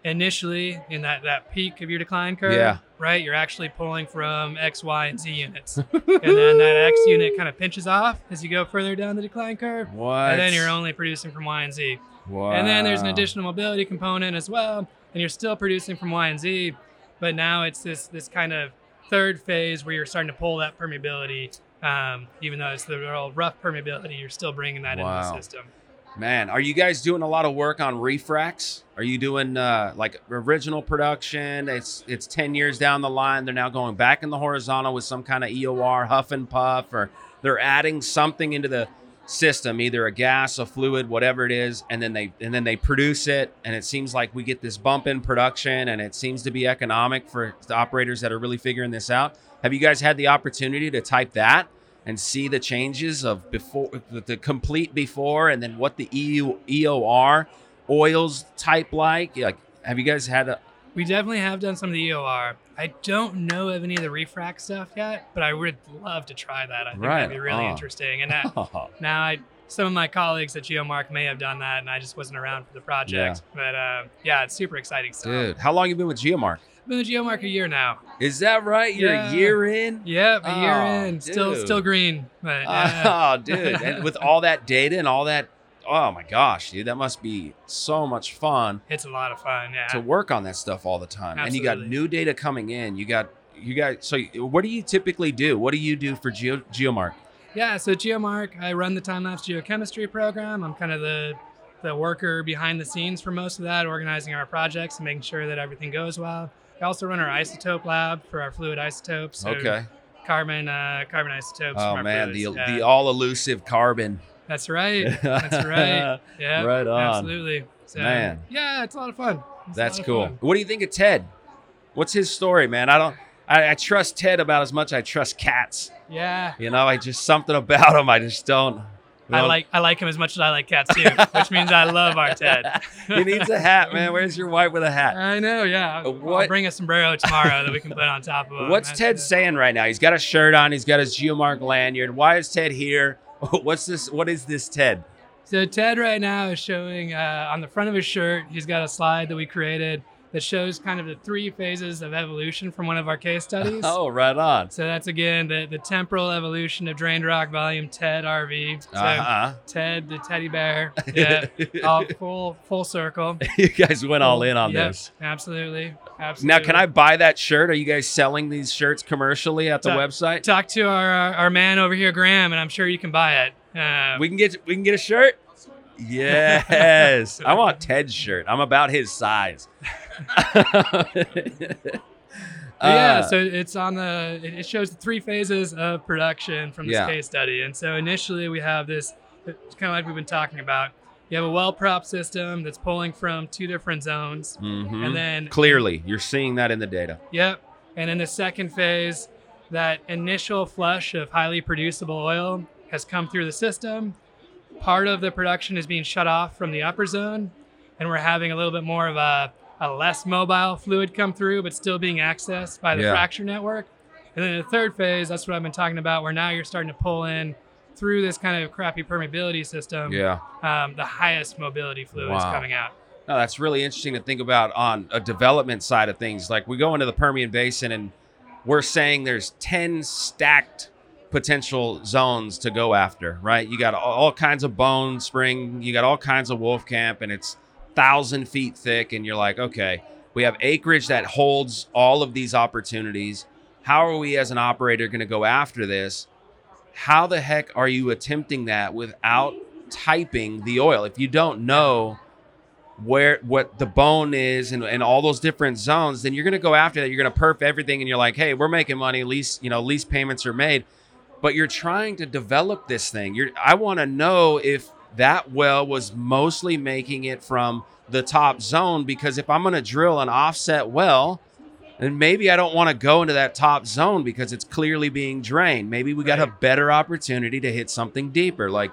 initially 0.03 0.79
in 0.89 1.01
that 1.03 1.23
that 1.23 1.51
peak 1.53 1.79
of 1.81 1.89
your 1.89 1.99
decline 1.99 2.35
curve, 2.35 2.53
Yeah. 2.53 2.79
Right? 3.01 3.21
You're 3.21 3.33
actually 3.35 3.69
pulling 3.69 4.05
from 4.05 4.57
X, 4.59 4.83
Y, 4.83 5.07
and 5.07 5.19
Z 5.19 5.31
units, 5.31 5.77
and 5.93 6.03
then 6.03 6.57
that 6.59 6.75
X 6.93 6.99
unit 7.07 7.35
kind 7.35 7.49
of 7.49 7.57
pinches 7.57 7.87
off 7.87 8.21
as 8.29 8.43
you 8.43 8.49
go 8.49 8.63
further 8.63 8.95
down 8.95 9.15
the 9.15 9.21
decline 9.21 9.57
curve, 9.57 9.91
What? 9.93 10.31
and 10.31 10.39
then 10.39 10.53
you're 10.53 10.69
only 10.69 10.93
producing 10.93 11.31
from 11.31 11.45
Y 11.45 11.63
and 11.63 11.73
Z. 11.73 11.97
Wow. 12.29 12.51
And 12.51 12.67
then 12.67 12.83
there's 12.85 13.01
an 13.01 13.07
additional 13.07 13.43
mobility 13.43 13.83
component 13.83 14.35
as 14.37 14.49
well, 14.49 14.87
and 15.13 15.19
you're 15.19 15.29
still 15.29 15.55
producing 15.55 15.95
from 15.97 16.11
Y 16.11 16.27
and 16.27 16.39
Z, 16.39 16.73
but 17.19 17.35
now 17.35 17.63
it's 17.63 17.81
this 17.81 18.07
this 18.07 18.27
kind 18.29 18.53
of 18.53 18.71
third 19.09 19.41
phase 19.41 19.83
where 19.83 19.93
you're 19.95 20.05
starting 20.05 20.27
to 20.31 20.37
pull 20.37 20.57
that 20.57 20.77
permeability. 20.77 21.59
Um, 21.83 22.27
even 22.41 22.59
though 22.59 22.67
it's 22.69 22.85
the 22.85 22.99
real 22.99 23.31
rough 23.31 23.59
permeability, 23.61 24.19
you're 24.19 24.29
still 24.29 24.53
bringing 24.53 24.83
that 24.83 24.99
into 24.99 25.03
the 25.03 25.33
system. 25.35 25.65
Man, 26.17 26.49
are 26.49 26.59
you 26.59 26.73
guys 26.73 27.01
doing 27.01 27.21
a 27.21 27.27
lot 27.27 27.45
of 27.45 27.55
work 27.55 27.79
on 27.79 27.97
refracts? 27.97 28.83
Are 28.97 29.03
you 29.03 29.17
doing 29.17 29.55
uh, 29.55 29.93
like 29.95 30.21
original 30.29 30.81
production? 30.81 31.69
It's 31.69 32.03
it's 32.05 32.27
ten 32.27 32.53
years 32.53 32.77
down 32.77 33.01
the 33.01 33.09
line. 33.09 33.45
They're 33.45 33.53
now 33.53 33.69
going 33.69 33.95
back 33.95 34.21
in 34.21 34.29
the 34.29 34.37
horizontal 34.37 34.93
with 34.93 35.05
some 35.05 35.23
kind 35.23 35.43
of 35.43 35.49
EOR, 35.51 36.07
huff 36.07 36.31
and 36.33 36.49
puff, 36.49 36.87
or 36.91 37.09
they're 37.41 37.59
adding 37.59 38.01
something 38.01 38.51
into 38.51 38.67
the 38.67 38.89
system, 39.25 39.79
either 39.79 40.05
a 40.05 40.11
gas, 40.11 40.59
a 40.59 40.65
fluid, 40.65 41.07
whatever 41.07 41.45
it 41.45 41.51
is, 41.51 41.85
and 41.89 42.01
then 42.01 42.11
they 42.11 42.33
and 42.41 42.53
then 42.53 42.65
they 42.65 42.75
produce 42.75 43.27
it, 43.27 43.55
and 43.63 43.73
it 43.73 43.85
seems 43.85 44.13
like 44.13 44.35
we 44.35 44.43
get 44.43 44.61
this 44.61 44.77
bump 44.77 45.07
in 45.07 45.21
production, 45.21 45.87
and 45.87 46.01
it 46.01 46.13
seems 46.13 46.43
to 46.43 46.51
be 46.51 46.67
economic 46.67 47.29
for 47.29 47.55
the 47.67 47.73
operators 47.73 48.19
that 48.19 48.33
are 48.33 48.39
really 48.39 48.57
figuring 48.57 48.91
this 48.91 49.09
out. 49.09 49.35
Have 49.63 49.73
you 49.73 49.79
guys 49.79 50.01
had 50.01 50.17
the 50.17 50.27
opportunity 50.27 50.91
to 50.91 50.99
type 50.99 51.31
that? 51.33 51.69
And 52.05 52.19
see 52.19 52.47
the 52.47 52.59
changes 52.59 53.23
of 53.23 53.49
before 53.51 53.89
the, 54.11 54.21
the 54.21 54.37
complete 54.37 54.93
before 54.95 55.49
and 55.49 55.61
then 55.61 55.77
what 55.77 55.97
the 55.97 56.07
EU, 56.11 56.57
EOR 56.67 57.45
oils 57.89 58.45
type 58.57 58.93
like 58.93 59.35
like 59.37 59.57
have 59.83 59.97
you 59.99 60.05
guys 60.05 60.27
had 60.27 60.47
a 60.49 60.59
We 60.95 61.03
definitely 61.03 61.39
have 61.39 61.59
done 61.59 61.75
some 61.75 61.89
of 61.89 61.93
the 61.93 62.09
EOR. 62.09 62.55
I 62.77 62.93
don't 63.03 63.45
know 63.47 63.69
of 63.69 63.83
any 63.83 63.95
of 63.95 64.01
the 64.01 64.09
refract 64.09 64.61
stuff 64.61 64.89
yet, 64.95 65.29
but 65.33 65.43
I 65.43 65.53
would 65.53 65.77
love 66.01 66.25
to 66.27 66.33
try 66.33 66.65
that. 66.65 66.87
I 66.87 66.91
think 66.91 67.03
Right 67.03 67.21
that'd 67.21 67.29
be 67.35 67.39
really 67.39 67.65
on. 67.65 67.71
interesting. 67.71 68.21
And 68.23 68.31
that, 68.31 68.53
now 68.99 69.21
I 69.21 69.39
some 69.71 69.87
of 69.87 69.93
my 69.93 70.07
colleagues 70.07 70.55
at 70.55 70.63
GeoMark 70.63 71.11
may 71.11 71.23
have 71.25 71.39
done 71.39 71.59
that, 71.59 71.79
and 71.79 71.89
I 71.89 71.97
just 71.99 72.17
wasn't 72.17 72.37
around 72.37 72.65
for 72.67 72.73
the 72.73 72.81
project. 72.81 73.41
But 73.55 73.73
uh, 73.75 74.03
yeah, 74.23 74.43
it's 74.43 74.53
super 74.55 74.77
exciting 74.77 75.13
stuff. 75.13 75.31
dude 75.31 75.57
how 75.57 75.71
long 75.71 75.85
have 75.85 75.89
you 75.89 75.95
been 75.95 76.07
with 76.07 76.17
geomark 76.19 76.57
I've 76.83 76.87
been 76.87 76.97
with 76.97 77.07
GeoMark 77.07 77.43
a 77.43 77.47
year 77.47 77.67
now. 77.67 77.99
is 78.19 78.39
that 78.39 78.63
right 78.65 78.93
you're 78.93 79.13
Yeah. 79.13 79.31
a 79.31 79.35
year 79.35 79.65
in 79.65 80.01
Yep, 80.03 80.41
a 80.45 80.59
year 80.59 80.73
Oh, 80.73 81.05
in, 81.05 81.21
still 81.21 81.53
dude. 81.53 81.65
still 81.65 81.81
green. 81.81 82.25
But 82.41 82.63
yeah. 82.63 83.33
oh 83.35 83.37
dude 83.43 83.81
and 83.81 84.03
with 84.03 84.15
all 84.17 84.41
that 84.41 84.65
data 84.67 84.97
and 84.97 85.07
all 85.07 85.25
that 85.25 85.47
oh 85.87 86.11
my 86.11 86.23
gosh 86.23 86.71
dude 86.71 86.87
that 86.87 86.95
must 86.95 87.21
be 87.23 87.53
so 87.65 88.05
much 88.07 88.33
fun 88.35 88.81
it's 88.89 89.05
a 89.05 89.09
lot 89.09 89.31
of 89.31 89.39
fun. 89.41 89.73
Yeah. 89.73 89.87
to 89.87 89.99
work 89.99 90.31
on 90.31 90.43
that 90.43 90.55
stuff 90.55 90.85
all 90.85 90.99
the 90.99 91.07
time 91.07 91.37
and 91.39 91.55
you 91.55 91.63
got 91.63 91.79
new 91.79 92.07
data 92.07 92.33
coming 92.33 92.69
in 92.71 92.95
you 92.97 93.05
got 93.05 93.29
you 93.55 93.73
got 93.73 94.03
so 94.03 94.17
what 94.35 94.61
do 94.63 94.69
you 94.69 94.81
typically 94.81 95.31
do 95.31 95.57
what 95.57 95.71
do 95.71 95.77
you 95.77 95.95
do 95.95 96.15
for 96.15 96.29
Geo, 96.31 96.57
geomark 96.73 97.13
Yeah, 97.53 97.77
so 97.77 97.93
GeoMark, 97.93 98.61
I 98.61 98.73
run 98.73 98.95
the 98.95 99.01
time 99.01 99.23
lapse 99.23 99.41
geochemistry 99.43 100.09
program. 100.09 100.63
I'm 100.63 100.73
kind 100.73 100.91
of 100.91 101.01
the 101.01 101.33
the 101.81 101.95
worker 101.95 102.43
behind 102.43 102.79
the 102.79 102.85
scenes 102.85 103.21
for 103.21 103.31
most 103.31 103.57
of 103.57 103.63
that, 103.63 103.87
organizing 103.87 104.35
our 104.35 104.45
projects 104.45 104.97
and 104.97 105.05
making 105.05 105.23
sure 105.23 105.47
that 105.47 105.57
everything 105.57 105.89
goes 105.89 106.19
well. 106.19 106.51
I 106.79 106.85
also 106.85 107.07
run 107.07 107.19
our 107.19 107.27
isotope 107.27 107.85
lab 107.85 108.21
for 108.29 108.41
our 108.41 108.51
fluid 108.51 108.77
isotopes. 108.77 109.39
So 109.39 109.49
okay 109.51 109.85
Carbon 110.25 110.67
uh, 110.67 111.03
carbon 111.09 111.31
isotopes. 111.31 111.81
from 111.81 111.93
Oh 111.93 111.95
our 111.97 112.03
man, 112.03 112.31
the. 112.31 112.41
Yeah. 112.41 112.75
the 112.75 112.81
all 112.83 113.09
elusive 113.09 113.65
carbon. 113.65 114.19
That's 114.47 114.69
right. 114.69 115.05
That's 115.23 115.65
right. 115.65 116.19
Yeah. 116.39 116.63
Right 116.63 116.85
on. 116.85 117.01
Absolutely. 117.01 117.65
So, 117.85 117.99
Man. 117.99 118.39
Yeah, 118.49 118.83
it's 118.83 118.95
a 118.95 118.99
lot 118.99 119.09
of 119.09 119.15
fun. 119.17 119.43
It's 119.67 119.75
That's 119.75 119.99
cool. 119.99 120.25
fun. 120.27 120.37
What 120.41 120.53
do 120.53 120.59
you 120.59 120.65
think 120.65 120.81
of 120.83 120.91
Ted? 120.91 121.25
What's 121.93 122.13
his 122.13 122.29
story, 122.29 122.67
man? 122.67 122.89
I 122.89 122.97
don't. 122.97 123.15
I, 123.51 123.71
I 123.71 123.75
trust 123.75 124.17
Ted 124.17 124.39
about 124.39 124.61
as 124.61 124.71
much 124.71 124.93
I 124.93 125.01
trust 125.01 125.37
cats. 125.37 125.91
Yeah. 126.09 126.53
You 126.57 126.69
know, 126.69 126.87
I 126.87 126.97
just 126.97 127.23
something 127.23 127.55
about 127.55 127.99
him. 127.99 128.09
I 128.09 128.19
just 128.19 128.45
don't. 128.45 128.81
I 129.33 129.39
don't- 129.39 129.47
like 129.47 129.67
I 129.71 129.79
like 129.79 129.99
him 129.99 130.09
as 130.09 130.17
much 130.17 130.31
as 130.35 130.39
I 130.41 130.49
like 130.49 130.67
cats 130.67 130.93
too, 130.93 131.07
which 131.33 131.51
means 131.51 131.71
I 131.71 131.85
love 131.85 132.17
our 132.17 132.33
Ted. 132.35 132.65
he 133.07 133.23
needs 133.23 133.49
a 133.49 133.57
hat, 133.59 133.93
man. 133.93 134.11
Where's 134.11 134.37
your 134.37 134.47
wife 134.49 134.73
with 134.73 134.83
a 134.83 134.91
hat? 134.91 135.15
I 135.15 135.39
know, 135.39 135.63
yeah. 135.63 135.99
Uh, 135.99 136.03
I'll 136.05 136.13
what- 136.13 136.47
bring 136.49 136.67
a 136.67 136.71
sombrero 136.71 137.15
tomorrow 137.15 137.63
that 137.63 137.71
we 137.71 137.79
can 137.79 137.91
put 137.91 137.99
on 138.03 138.21
top 138.21 138.51
of 138.51 138.59
him. 138.59 138.69
What's 138.69 138.91
Ted 138.91 139.15
it. 139.15 139.19
saying 139.19 139.55
right 139.55 139.73
now? 139.73 139.85
He's 139.85 139.99
got 139.99 140.13
a 140.13 140.19
shirt 140.19 140.53
on. 140.53 140.71
He's 140.73 140.83
got 140.85 140.99
his 140.99 141.17
Geomark 141.17 141.61
lanyard. 141.61 142.13
Why 142.15 142.37
is 142.37 142.49
Ted 142.51 142.71
here? 142.73 143.19
What's 143.63 143.85
this? 143.85 144.11
What 144.11 144.27
is 144.27 144.43
this 144.45 144.67
Ted? 144.67 145.03
So 145.45 145.65
Ted 145.65 145.97
right 145.97 146.19
now 146.21 146.49
is 146.49 146.59
showing 146.59 147.13
uh, 147.13 147.49
on 147.51 147.61
the 147.61 147.67
front 147.67 147.87
of 147.89 147.95
his 147.95 148.05
shirt. 148.05 148.45
He's 148.49 148.65
got 148.65 148.83
a 148.83 148.87
slide 148.87 149.29
that 149.29 149.35
we 149.35 149.45
created 149.45 150.03
that 150.31 150.41
shows 150.43 150.79
kind 150.79 150.99
of 150.99 151.05
the 151.05 151.15
three 151.15 151.49
phases 151.49 152.01
of 152.01 152.13
evolution 152.13 152.71
from 152.71 152.87
one 152.87 152.97
of 152.97 153.07
our 153.07 153.17
case 153.17 153.43
studies. 153.51 153.81
Oh, 153.85 154.07
right 154.07 154.35
on. 154.35 154.69
So 154.71 154.83
that's 154.85 155.07
again 155.07 155.47
the, 155.47 155.67
the 155.69 155.77
temporal 155.77 156.31
evolution 156.31 156.87
of 156.87 156.95
drained 156.97 157.25
rock 157.25 157.49
volume 157.51 157.89
TED 157.89 158.23
RV. 158.23 158.83
So 158.83 158.89
Uh 158.97 159.53
Ted 159.67 160.09
the 160.09 160.17
teddy 160.19 160.47
bear. 160.47 160.93
Yeah. 161.13 161.47
all 161.83 162.05
full 162.17 162.57
full 162.63 162.83
circle. 162.83 163.37
you 163.57 163.69
guys 163.69 164.05
went 164.05 164.23
all 164.23 164.41
in 164.43 164.55
on 164.57 164.71
Yep, 164.71 164.87
this. 164.89 165.11
Absolutely. 165.21 165.93
Absolutely. 166.19 166.47
Now, 166.59 166.65
can 166.65 166.75
I 166.75 166.85
buy 166.85 167.17
that 167.17 167.37
shirt? 167.37 167.69
Are 167.69 167.73
you 167.73 167.85
guys 167.85 168.07
selling 168.07 168.49
these 168.49 168.71
shirts 168.71 169.03
commercially 169.03 169.69
at 169.69 169.81
the 169.81 169.89
Ta- 169.89 169.97
website? 169.97 170.43
talk 170.43 170.67
to 170.69 170.81
our 170.83 171.11
our 171.33 171.49
man 171.49 171.79
over 171.79 171.93
here, 171.93 172.11
Graham, 172.11 172.53
and 172.53 172.59
I'm 172.59 172.69
sure 172.69 172.87
you 172.87 172.97
can 172.99 173.11
buy 173.11 173.45
it. 173.45 173.53
Uh, 173.77 174.17
We 174.19 174.27
can 174.27 174.37
get 174.37 174.55
we 174.65 174.75
can 174.75 174.83
get 174.83 174.93
a 174.93 174.97
shirt. 174.97 175.37
Yes, 176.07 177.41
I 177.45 177.53
want 177.53 177.79
Ted's 177.79 178.13
shirt. 178.13 178.45
I'm 178.47 178.59
about 178.59 178.89
his 178.89 179.11
size. 179.11 179.67
Yeah, 182.83 183.19
Uh, 183.19 183.21
so 183.21 183.37
it's 183.37 183.75
on 183.75 183.93
the. 183.93 184.39
It 184.43 184.65
shows 184.65 184.89
the 184.89 184.95
three 184.95 185.19
phases 185.19 185.71
of 185.73 186.05
production 186.07 186.71
from 186.71 186.87
this 186.87 186.95
Yeah. 186.95 187.05
case 187.05 187.27
study, 187.27 187.61
and 187.61 187.75
so 187.75 187.95
initially 187.95 188.49
we 188.49 188.59
have 188.59 188.87
this, 188.87 189.13
it's 189.45 189.75
kind 189.75 189.91
of 189.91 189.95
like 189.95 190.05
we've 190.07 190.15
been 190.15 190.25
talking 190.25 190.59
about. 190.59 190.89
You 191.29 191.37
have 191.37 191.45
a 191.45 191.49
well 191.51 191.71
prop 191.73 192.05
system 192.05 192.63
that's 192.63 192.79
pulling 192.79 193.13
from 193.13 193.47
two 193.49 193.67
different 193.67 194.01
zones, 194.03 194.57
mhm. 194.59 195.05
and 195.05 195.15
then 195.15 195.47
clearly 195.49 196.01
you're 196.07 196.17
seeing 196.19 196.55
that 196.55 196.71
in 196.71 196.79
the 196.79 196.87
data. 196.87 197.19
Yep, 197.31 197.61
and 197.95 198.09
in 198.09 198.17
the 198.17 198.25
second 198.27 198.69
phase, 198.69 199.29
that 199.69 199.99
initial 200.09 200.65
flush 200.65 201.13
of 201.13 201.29
highly 201.29 201.61
producible 201.61 202.17
oil 202.17 202.65
has 202.89 203.05
come 203.05 203.27
through 203.29 203.45
the 203.45 203.51
system. 203.51 204.15
Part 204.81 205.07
of 205.07 205.21
the 205.21 205.31
production 205.31 205.77
is 205.77 205.85
being 205.87 206.03
shut 206.03 206.27
off 206.27 206.57
from 206.57 206.71
the 206.71 206.81
upper 206.81 207.05
zone, 207.05 207.51
and 207.99 208.09
we're 208.09 208.17
having 208.17 208.51
a 208.51 208.55
little 208.55 208.71
bit 208.71 208.83
more 208.83 209.07
of 209.07 209.15
a 209.15 209.53
a 209.79 209.89
less 209.91 210.27
mobile 210.27 210.75
fluid 210.75 211.11
come 211.11 211.33
through, 211.33 211.63
but 211.63 211.73
still 211.73 211.97
being 211.97 212.17
accessed 212.17 212.81
by 212.81 212.95
the 212.95 213.01
Yeah. 213.01 213.13
fracture 213.13 213.43
network. 213.43 213.87
And 214.35 214.45
then 214.45 214.57
the 214.57 214.63
third 214.63 214.95
phase, 214.95 215.27
that's 215.29 215.47
what 215.47 215.55
I've 215.55 215.63
been 215.63 215.71
talking 215.71 215.97
about, 215.97 216.21
where 216.21 216.31
now 216.31 216.49
you're 216.49 216.63
starting 216.63 216.89
to 216.89 216.93
pull 216.93 217.23
in 217.25 217.55
through 217.95 218.21
this 218.21 218.37
kind 218.37 218.63
of 218.63 218.71
crappy 218.71 219.01
permeability 219.03 219.65
system. 219.65 220.13
Yeah. 220.13 220.37
Um, 220.61 220.93
the 220.95 221.03
highest 221.05 221.57
mobility 221.57 222.05
fluid 222.05 222.31
is 222.37 222.43
coming 222.43 222.73
out. 222.73 222.91
No, 223.27 223.37
that's 223.37 223.59
really 223.59 223.83
interesting 223.83 224.13
to 224.13 224.19
think 224.19 224.39
about 224.39 224.71
on 224.73 225.07
a 225.11 225.19
development 225.19 225.81
side 225.81 226.09
of 226.09 226.17
things. 226.17 226.47
Like 226.47 226.67
we 226.67 226.77
go 226.77 226.93
into 226.93 227.07
the 227.07 227.13
Permian 227.13 227.49
Basin 227.49 227.91
and 227.91 228.11
we're 228.63 228.83
saying 228.83 229.23
there's 229.23 229.49
10 229.59 230.03
stacked 230.03 230.90
potential 231.31 232.03
zones 232.05 232.57
to 232.59 232.69
go 232.69 232.93
after, 232.93 233.39
right? 233.41 233.67
You 233.67 233.79
got 233.79 233.93
all, 233.93 234.31
kinds 234.31 234.63
of 234.63 234.77
bone 234.77 235.19
spring, 235.19 235.81
you 235.81 235.93
got 235.93 236.03
all 236.03 236.17
kinds 236.17 236.49
of 236.49 236.59
Wolfcamp, 236.59 237.21
and 237.21 237.31
it's 237.31 237.57
thousand 237.95 238.47
feet 238.47 238.77
thick. 238.77 239.13
And 239.13 239.25
you're 239.25 239.35
like, 239.35 239.57
okay, 239.57 240.03
we 240.33 240.43
have 240.43 240.55
acreage 240.61 241.07
that 241.07 241.25
holds 241.25 241.87
all 241.93 242.21
of 242.21 242.33
these 242.33 242.53
opportunities. 242.53 243.45
how 243.83 244.05
are 244.05 244.17
we 244.17 244.37
as 244.37 244.51
an 244.51 244.57
operator 244.57 245.07
going 245.07 245.19
to 245.19 245.25
go 245.25 245.43
after 245.45 245.85
this? 245.85 246.27
How 246.93 247.25
the 247.27 247.41
heck 247.41 247.75
are 247.75 247.87
you 247.87 248.09
attempting 248.11 248.65
that 248.65 248.93
without 248.93 249.55
typing 249.89 250.63
the 250.63 250.79
oil? 250.79 251.03
If 251.03 251.17
you 251.17 251.27
don't 251.27 251.65
know 251.65 252.19
where 253.03 253.39
what 253.41 253.79
the 253.79 253.85
bone 253.85 254.33
is 254.33 254.71
and, 254.71 254.83
and 254.83 255.01
all 255.01 255.21
those 255.21 255.39
different 255.39 255.77
zones, 255.79 256.21
then 256.21 256.33
you're 256.33 256.43
going 256.43 256.51
to 256.51 256.59
go 256.59 256.75
after 256.75 257.01
that. 257.01 257.09
You're 257.09 257.21
going 257.21 257.33
to 257.33 257.39
perf 257.39 257.61
everything, 257.61 258.01
and 258.01 258.07
you're 258.07 258.17
like, 258.17 258.35
hey, 258.35 258.53
we're 258.53 258.67
making 258.67 258.97
money. 258.97 259.23
Lease, 259.23 259.59
you 259.61 259.69
know, 259.69 259.81
lease 259.81 260.05
payments 260.05 260.45
are 260.45 260.53
made, 260.53 260.85
but 261.41 261.55
you're 261.55 261.67
trying 261.67 262.15
to 262.17 262.25
develop 262.25 262.87
this 262.87 263.09
thing. 263.09 263.35
You're 263.35 263.49
I 263.61 263.75
want 263.75 263.99
to 263.99 264.05
know 264.05 264.57
if 264.57 264.89
that 265.17 265.51
well 265.51 265.85
was 265.85 266.13
mostly 266.13 266.77
making 266.77 267.25
it 267.25 267.43
from 267.43 267.83
the 268.09 268.21
top 268.21 268.61
zone 268.61 269.03
because 269.03 269.37
if 269.37 269.49
I'm 269.49 269.63
going 269.63 269.73
to 269.73 269.81
drill 269.81 270.19
an 270.19 270.29
offset 270.29 270.89
well, 270.89 271.41
then 271.99 272.17
maybe 272.17 272.49
I 272.49 272.55
don't 272.55 272.73
want 272.73 272.89
to 272.89 272.95
go 272.95 273.21
into 273.21 273.33
that 273.33 273.55
top 273.55 273.85
zone 273.85 274.23
because 274.23 274.53
it's 274.53 274.65
clearly 274.65 275.09
being 275.09 275.41
drained. 275.41 275.89
Maybe 275.89 276.13
we 276.13 276.23
got 276.23 276.39
a 276.39 276.47
better 276.47 276.91
opportunity 276.91 277.59
to 277.59 277.71
hit 277.71 277.89
something 277.89 278.31
deeper. 278.31 278.69
Like 278.69 278.91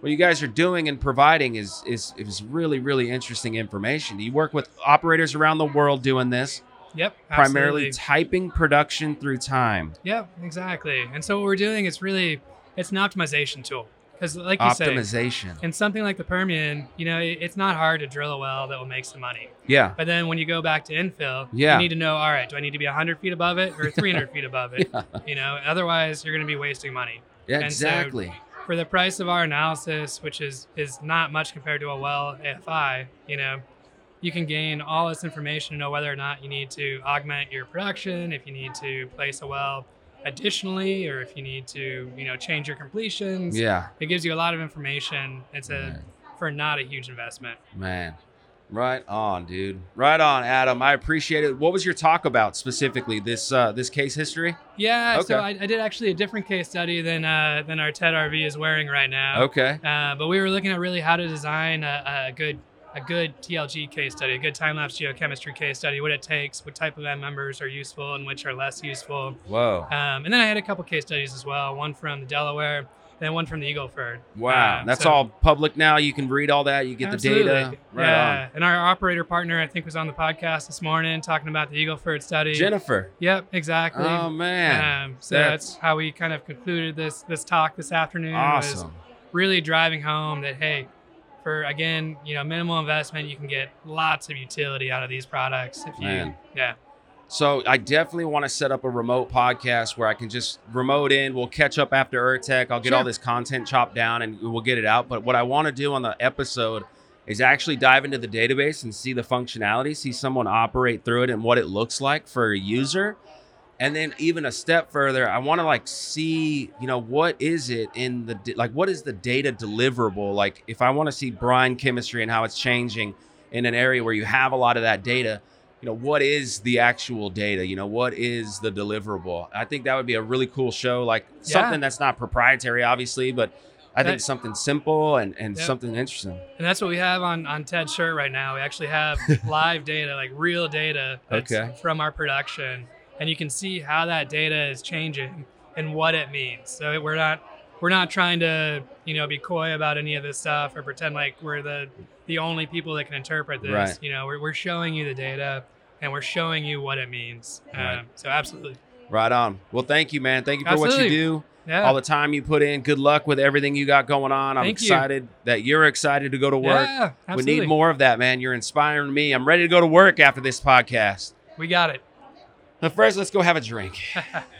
what 0.00 0.10
you 0.10 0.16
guys 0.16 0.42
are 0.42 0.48
doing 0.48 0.88
and 0.88 1.00
providing 1.00 1.56
is 1.56 1.82
is 1.86 2.14
is 2.16 2.42
really 2.42 2.78
really 2.78 3.10
interesting 3.10 3.56
information. 3.56 4.20
You 4.20 4.32
work 4.32 4.54
with 4.54 4.68
operators 4.84 5.34
around 5.34 5.58
the 5.58 5.64
world 5.66 6.02
doing 6.02 6.30
this, 6.30 6.62
Yep. 6.98 7.16
primarily 7.30 7.90
typing 7.90 8.50
production 8.50 9.16
through 9.16 9.38
time. 9.38 9.92
Yep, 10.02 10.28
exactly. 10.42 11.04
And 11.12 11.24
so 11.24 11.38
what 11.38 11.44
we're 11.44 11.56
doing 11.56 11.84
is 11.86 12.02
really 12.02 12.40
it's 12.76 12.90
an 12.90 12.96
optimization 12.98 13.64
tool 13.64 13.88
because, 14.12 14.36
like 14.36 14.60
you 14.60 14.74
say, 14.74 14.86
Optimization. 14.88 15.62
in 15.62 15.72
something 15.72 16.02
like 16.02 16.16
the 16.16 16.24
Permian, 16.24 16.88
you 16.96 17.04
know, 17.04 17.18
it's 17.20 17.56
not 17.56 17.76
hard 17.76 18.00
to 18.00 18.06
drill 18.08 18.32
a 18.32 18.38
well 18.38 18.66
that 18.68 18.78
will 18.78 18.86
make 18.86 19.04
some 19.04 19.20
money. 19.20 19.48
Yeah. 19.66 19.94
But 19.96 20.06
then 20.08 20.26
when 20.26 20.38
you 20.38 20.44
go 20.44 20.60
back 20.60 20.84
to 20.86 20.92
infill, 20.94 21.48
Yeah. 21.52 21.74
you 21.74 21.82
need 21.82 21.88
to 21.90 21.94
know, 21.94 22.16
all 22.16 22.30
right, 22.30 22.48
do 22.48 22.56
I 22.56 22.60
need 22.60 22.72
to 22.72 22.78
be 22.78 22.86
100 22.86 23.20
feet 23.20 23.32
above 23.32 23.58
it 23.58 23.74
or 23.78 23.90
300 23.92 24.30
feet 24.32 24.44
above 24.44 24.74
it? 24.74 24.90
You 25.26 25.36
know, 25.36 25.58
otherwise 25.64 26.24
you're 26.24 26.34
going 26.34 26.46
to 26.46 26.50
be 26.52 26.56
wasting 26.56 26.92
money. 26.92 27.20
Yeah, 27.46 27.60
And 27.60 27.72
so- 27.72 27.86
exactly. 27.86 28.32
For 28.66 28.76
the 28.76 28.84
price 28.84 29.18
of 29.18 29.28
our 29.30 29.44
analysis, 29.44 30.22
which 30.22 30.42
is 30.42 30.66
is 30.76 31.00
not 31.00 31.32
much 31.32 31.52
compared 31.54 31.80
to 31.80 31.88
a 31.88 31.96
well 31.98 32.36
AFE, 32.44 33.06
you 33.26 33.36
know, 33.38 33.60
you 34.20 34.32
can 34.32 34.46
gain 34.46 34.80
all 34.80 35.08
this 35.08 35.24
information 35.24 35.74
to 35.74 35.78
know 35.78 35.90
whether 35.90 36.10
or 36.12 36.16
not 36.16 36.42
you 36.42 36.48
need 36.48 36.70
to 36.72 37.00
augment 37.04 37.52
your 37.52 37.64
production, 37.64 38.32
if 38.32 38.46
you 38.46 38.52
need 38.52 38.74
to 38.76 39.06
place 39.08 39.42
a 39.42 39.46
well 39.46 39.86
additionally, 40.24 41.08
or 41.08 41.20
if 41.20 41.36
you 41.36 41.42
need 41.42 41.66
to, 41.68 42.10
you 42.16 42.24
know, 42.24 42.36
change 42.36 42.66
your 42.68 42.76
completions. 42.76 43.58
yeah. 43.58 43.88
It 44.00 44.06
gives 44.06 44.24
you 44.24 44.34
a 44.34 44.36
lot 44.36 44.54
of 44.54 44.60
information. 44.60 45.42
It's 45.52 45.70
a 45.70 45.72
Man. 45.72 46.04
for 46.38 46.50
not 46.50 46.78
a 46.78 46.82
huge 46.82 47.08
investment. 47.08 47.58
Man. 47.74 48.14
Right 48.70 49.02
on, 49.08 49.46
dude. 49.46 49.80
Right 49.94 50.20
on, 50.20 50.44
Adam. 50.44 50.82
I 50.82 50.92
appreciate 50.92 51.42
it. 51.42 51.56
What 51.56 51.72
was 51.72 51.86
your 51.86 51.94
talk 51.94 52.26
about 52.26 52.54
specifically? 52.54 53.18
This 53.18 53.50
uh 53.50 53.72
this 53.72 53.88
case 53.88 54.14
history? 54.14 54.56
Yeah, 54.76 55.16
okay. 55.20 55.26
so 55.26 55.38
I, 55.38 55.48
I 55.58 55.66
did 55.66 55.80
actually 55.80 56.10
a 56.10 56.14
different 56.14 56.46
case 56.46 56.68
study 56.68 57.00
than 57.00 57.24
uh, 57.24 57.62
than 57.66 57.80
our 57.80 57.92
TED 57.92 58.12
RV 58.12 58.46
is 58.46 58.58
wearing 58.58 58.88
right 58.88 59.08
now. 59.08 59.42
Okay. 59.44 59.80
Uh, 59.82 60.16
but 60.16 60.26
we 60.26 60.38
were 60.38 60.50
looking 60.50 60.70
at 60.70 60.78
really 60.78 61.00
how 61.00 61.16
to 61.16 61.26
design 61.26 61.82
a, 61.82 62.26
a 62.28 62.32
good 62.32 62.58
a 62.98 63.04
good 63.06 63.40
TLG 63.40 63.90
case 63.90 64.12
study, 64.12 64.34
a 64.34 64.38
good 64.38 64.54
time 64.54 64.76
lapse 64.76 64.98
geochemistry 64.98 65.54
case 65.54 65.78
study, 65.78 66.00
what 66.00 66.10
it 66.10 66.22
takes, 66.22 66.64
what 66.64 66.74
type 66.74 66.98
of 66.98 67.04
end 67.04 67.20
members 67.20 67.60
are 67.60 67.68
useful 67.68 68.14
and 68.14 68.26
which 68.26 68.44
are 68.46 68.54
less 68.54 68.82
useful. 68.82 69.36
Whoa. 69.46 69.86
Um, 69.90 70.24
and 70.24 70.32
then 70.32 70.40
I 70.40 70.46
had 70.46 70.56
a 70.56 70.62
couple 70.62 70.84
case 70.84 71.04
studies 71.04 71.34
as 71.34 71.44
well, 71.44 71.74
one 71.76 71.94
from 71.94 72.20
the 72.20 72.26
Delaware, 72.26 72.86
then 73.20 73.32
one 73.32 73.46
from 73.46 73.60
the 73.60 73.66
Eagle 73.66 73.88
Ford. 73.88 74.20
Wow. 74.36 74.80
Um, 74.80 74.86
That's 74.86 75.02
so- 75.02 75.10
all 75.10 75.24
public 75.26 75.76
now. 75.76 75.96
You 75.96 76.12
can 76.12 76.28
read 76.28 76.50
all 76.50 76.64
that. 76.64 76.86
You 76.86 76.94
get 76.96 77.10
the 77.10 77.16
data. 77.16 77.50
Absolutely. 77.52 77.78
Right 77.92 78.06
yeah. 78.06 78.48
And 78.54 78.64
our 78.64 78.76
operator 78.76 79.24
partner, 79.24 79.60
I 79.60 79.66
think, 79.66 79.84
was 79.84 79.96
on 79.96 80.06
the 80.06 80.12
podcast 80.12 80.66
this 80.66 80.82
morning 80.82 81.20
talking 81.20 81.48
about 81.48 81.70
the 81.70 81.76
Eagle 81.76 81.96
Ford 81.96 82.22
study. 82.22 82.54
Jennifer. 82.54 83.10
Yep, 83.20 83.46
exactly. 83.52 84.04
Oh 84.04 84.28
man. 84.30 85.04
Um, 85.04 85.16
so 85.20 85.34
That's- 85.36 85.50
that's, 85.70 85.76
how 85.78 85.96
we 85.96 86.10
kind 86.12 86.32
of 86.32 86.44
concluded 86.44 86.96
this 86.96 87.22
this 87.22 87.44
talk 87.44 87.76
this 87.76 87.92
afternoon. 87.92 88.34
Awesome. 88.34 88.92
really 89.32 89.60
driving 89.60 90.02
home 90.02 90.40
that 90.40 90.56
hey, 90.56 90.88
for 91.48 91.62
again, 91.64 92.18
you 92.26 92.34
know, 92.34 92.44
minimal 92.44 92.78
investment, 92.78 93.26
you 93.26 93.34
can 93.34 93.46
get 93.46 93.70
lots 93.86 94.28
of 94.28 94.36
utility 94.36 94.92
out 94.92 95.02
of 95.02 95.08
these 95.08 95.24
products. 95.24 95.82
If 95.86 95.98
you, 95.98 96.04
Man. 96.04 96.36
yeah, 96.54 96.74
So 97.28 97.62
I 97.66 97.78
definitely 97.78 98.26
want 98.26 98.44
to 98.44 98.50
set 98.50 98.70
up 98.70 98.84
a 98.84 98.90
remote 98.90 99.32
podcast 99.32 99.96
where 99.96 100.06
I 100.06 100.12
can 100.12 100.28
just 100.28 100.58
remote 100.70 101.10
in. 101.10 101.34
We'll 101.34 101.46
catch 101.46 101.78
up 101.78 101.94
after 101.94 102.20
URTeC. 102.20 102.70
I'll 102.70 102.80
get 102.80 102.92
all 102.92 103.02
this 103.02 103.16
content 103.16 103.66
chopped 103.66 103.94
down 103.94 104.20
and 104.20 104.38
we'll 104.42 104.60
get 104.60 104.76
it 104.76 104.84
out. 104.84 105.08
But 105.08 105.24
what 105.24 105.36
I 105.36 105.42
want 105.42 105.64
to 105.66 105.72
do 105.72 105.94
on 105.94 106.02
the 106.02 106.14
episode 106.20 106.84
is 107.26 107.40
actually 107.40 107.76
dive 107.76 108.04
into 108.04 108.18
the 108.18 108.28
database 108.28 108.84
and 108.84 108.94
see 108.94 109.14
the 109.14 109.22
functionality, 109.22 109.96
see 109.96 110.12
someone 110.12 110.46
operate 110.46 111.02
through 111.02 111.22
it 111.22 111.30
and 111.30 111.42
what 111.42 111.56
it 111.56 111.66
looks 111.66 111.98
like 111.98 112.28
for 112.28 112.52
a 112.52 112.58
user. 112.58 113.16
And 113.80 113.94
then 113.94 114.12
even 114.18 114.44
a 114.44 114.50
step 114.50 114.90
further, 114.90 115.30
I 115.30 115.38
want 115.38 115.60
to 115.60 115.64
like 115.64 115.86
see, 115.86 116.72
you 116.80 116.86
know, 116.88 116.98
what 116.98 117.36
is 117.40 117.70
it 117.70 117.90
in 117.94 118.26
the 118.26 118.54
like 118.56 118.72
what 118.72 118.88
is 118.88 119.02
the 119.02 119.12
data 119.12 119.52
deliverable? 119.52 120.34
Like 120.34 120.64
if 120.66 120.82
I 120.82 120.90
want 120.90 121.06
to 121.06 121.12
see 121.12 121.30
brine 121.30 121.76
chemistry 121.76 122.22
and 122.22 122.30
how 122.30 122.42
it's 122.44 122.58
changing 122.58 123.14
in 123.52 123.66
an 123.66 123.74
area 123.74 124.02
where 124.02 124.12
you 124.14 124.24
have 124.24 124.50
a 124.52 124.56
lot 124.56 124.76
of 124.76 124.82
that 124.82 125.04
data, 125.04 125.40
you 125.80 125.86
know 125.86 125.94
what 125.94 126.22
is 126.22 126.58
the 126.60 126.80
actual 126.80 127.30
data 127.30 127.64
you 127.64 127.76
know 127.76 127.86
what 127.86 128.12
is 128.12 128.58
the 128.58 128.72
deliverable 128.72 129.46
i 129.54 129.64
think 129.64 129.84
that 129.84 129.94
would 129.94 130.06
be 130.06 130.14
a 130.14 130.20
really 130.20 130.48
cool 130.48 130.72
show 130.72 131.04
like 131.04 131.24
Yeah. 131.44 131.60
something 131.60 131.78
that's 131.78 132.00
not 132.00 132.18
proprietary 132.18 132.82
obviously 132.82 133.30
but 133.30 133.52
i 133.94 134.02
think 134.02 134.20
something 134.20 134.56
simple 134.56 135.18
and, 135.18 135.36
and 135.38 135.56
Yep. 135.56 135.64
something 135.64 135.94
interesting 135.94 136.36
and 136.58 136.66
that's 136.66 136.80
what 136.80 136.88
we 136.88 136.96
have 136.96 137.22
on 137.22 137.46
on 137.46 137.62
Ted's 137.64 137.94
shirt 137.94 138.16
right 138.16 138.32
now. 138.32 138.56
We 138.56 138.60
actually 138.60 138.88
have 138.88 139.20
live 139.46 139.84
data, 139.84 140.16
like 140.16 140.32
real 140.34 140.66
data, 140.66 141.20
that's 141.30 141.52
Okay. 141.52 141.70
from 141.80 142.00
our 142.00 142.10
production, 142.10 142.88
and 143.20 143.28
you 143.28 143.36
can 143.36 143.50
see 143.50 143.80
how 143.80 144.06
that 144.06 144.28
data 144.28 144.70
is 144.70 144.82
changing 144.82 145.44
and 145.76 145.94
what 145.94 146.14
it 146.14 146.30
means. 146.30 146.70
So 146.70 147.00
we're 147.00 147.16
not 147.16 147.42
we're 147.80 147.90
not 147.90 148.10
trying 148.10 148.40
to 148.40 148.82
you 149.04 149.14
know 149.14 149.26
be 149.26 149.38
coy 149.38 149.74
about 149.74 149.98
any 149.98 150.16
of 150.16 150.22
this 150.22 150.38
stuff 150.38 150.74
or 150.76 150.82
pretend 150.82 151.14
like 151.14 151.36
we're 151.42 151.62
the 151.62 151.88
the 152.26 152.38
only 152.38 152.66
people 152.66 152.94
that 152.94 153.04
can 153.04 153.14
interpret 153.14 153.62
this. 153.62 153.70
Right. 153.70 153.98
You 154.02 154.12
know, 154.12 154.26
we're, 154.26 154.40
we're 154.40 154.54
showing 154.54 154.94
you 154.94 155.04
the 155.04 155.14
data 155.14 155.64
and 156.00 156.12
we're 156.12 156.22
showing 156.22 156.64
you 156.64 156.80
what 156.80 156.98
it 156.98 157.08
means. 157.08 157.62
Right. 157.74 157.98
Um, 157.98 158.06
so 158.14 158.28
absolutely, 158.28 158.76
right 159.10 159.32
on 159.32 159.58
well 159.72 159.84
thank 159.84 160.12
you 160.12 160.20
man 160.20 160.44
thank 160.44 160.60
you 160.60 160.66
for 160.66 160.78
what 160.78 160.98
you 160.98 161.08
do 161.08 161.44
yeah. 161.66 161.82
all 161.84 161.94
the 161.94 162.00
time 162.02 162.32
you 162.32 162.42
put 162.42 162.62
in 162.62 162.82
good 162.82 162.98
luck 162.98 163.26
with 163.26 163.38
everything 163.38 163.74
you 163.74 163.86
got 163.86 164.06
going 164.06 164.32
on 164.32 164.58
i'm 164.58 164.64
Thank 164.64 164.80
you. 164.80 164.86
excited 164.86 165.28
that 165.44 165.64
you're 165.64 165.86
excited 165.86 166.32
to 166.32 166.38
go 166.38 166.50
to 166.50 166.58
work 166.58 166.86
Yeah, 166.86 167.12
we 167.34 167.42
need 167.42 167.66
more 167.66 167.88
of 167.90 167.98
that 167.98 168.18
man 168.18 168.40
you're 168.40 168.54
inspiring 168.54 169.12
me 169.12 169.32
i'm 169.32 169.46
ready 169.46 169.62
to 169.62 169.68
go 169.68 169.80
to 169.80 169.86
work 169.86 170.20
after 170.20 170.40
this 170.40 170.60
podcast 170.60 171.32
We 171.56 171.66
got 171.68 171.90
it. 171.90 172.02
But 172.80 172.92
first 172.92 173.16
let's 173.16 173.30
go 173.30 173.42
have 173.42 173.56
a 173.56 173.60
drink 173.60 173.98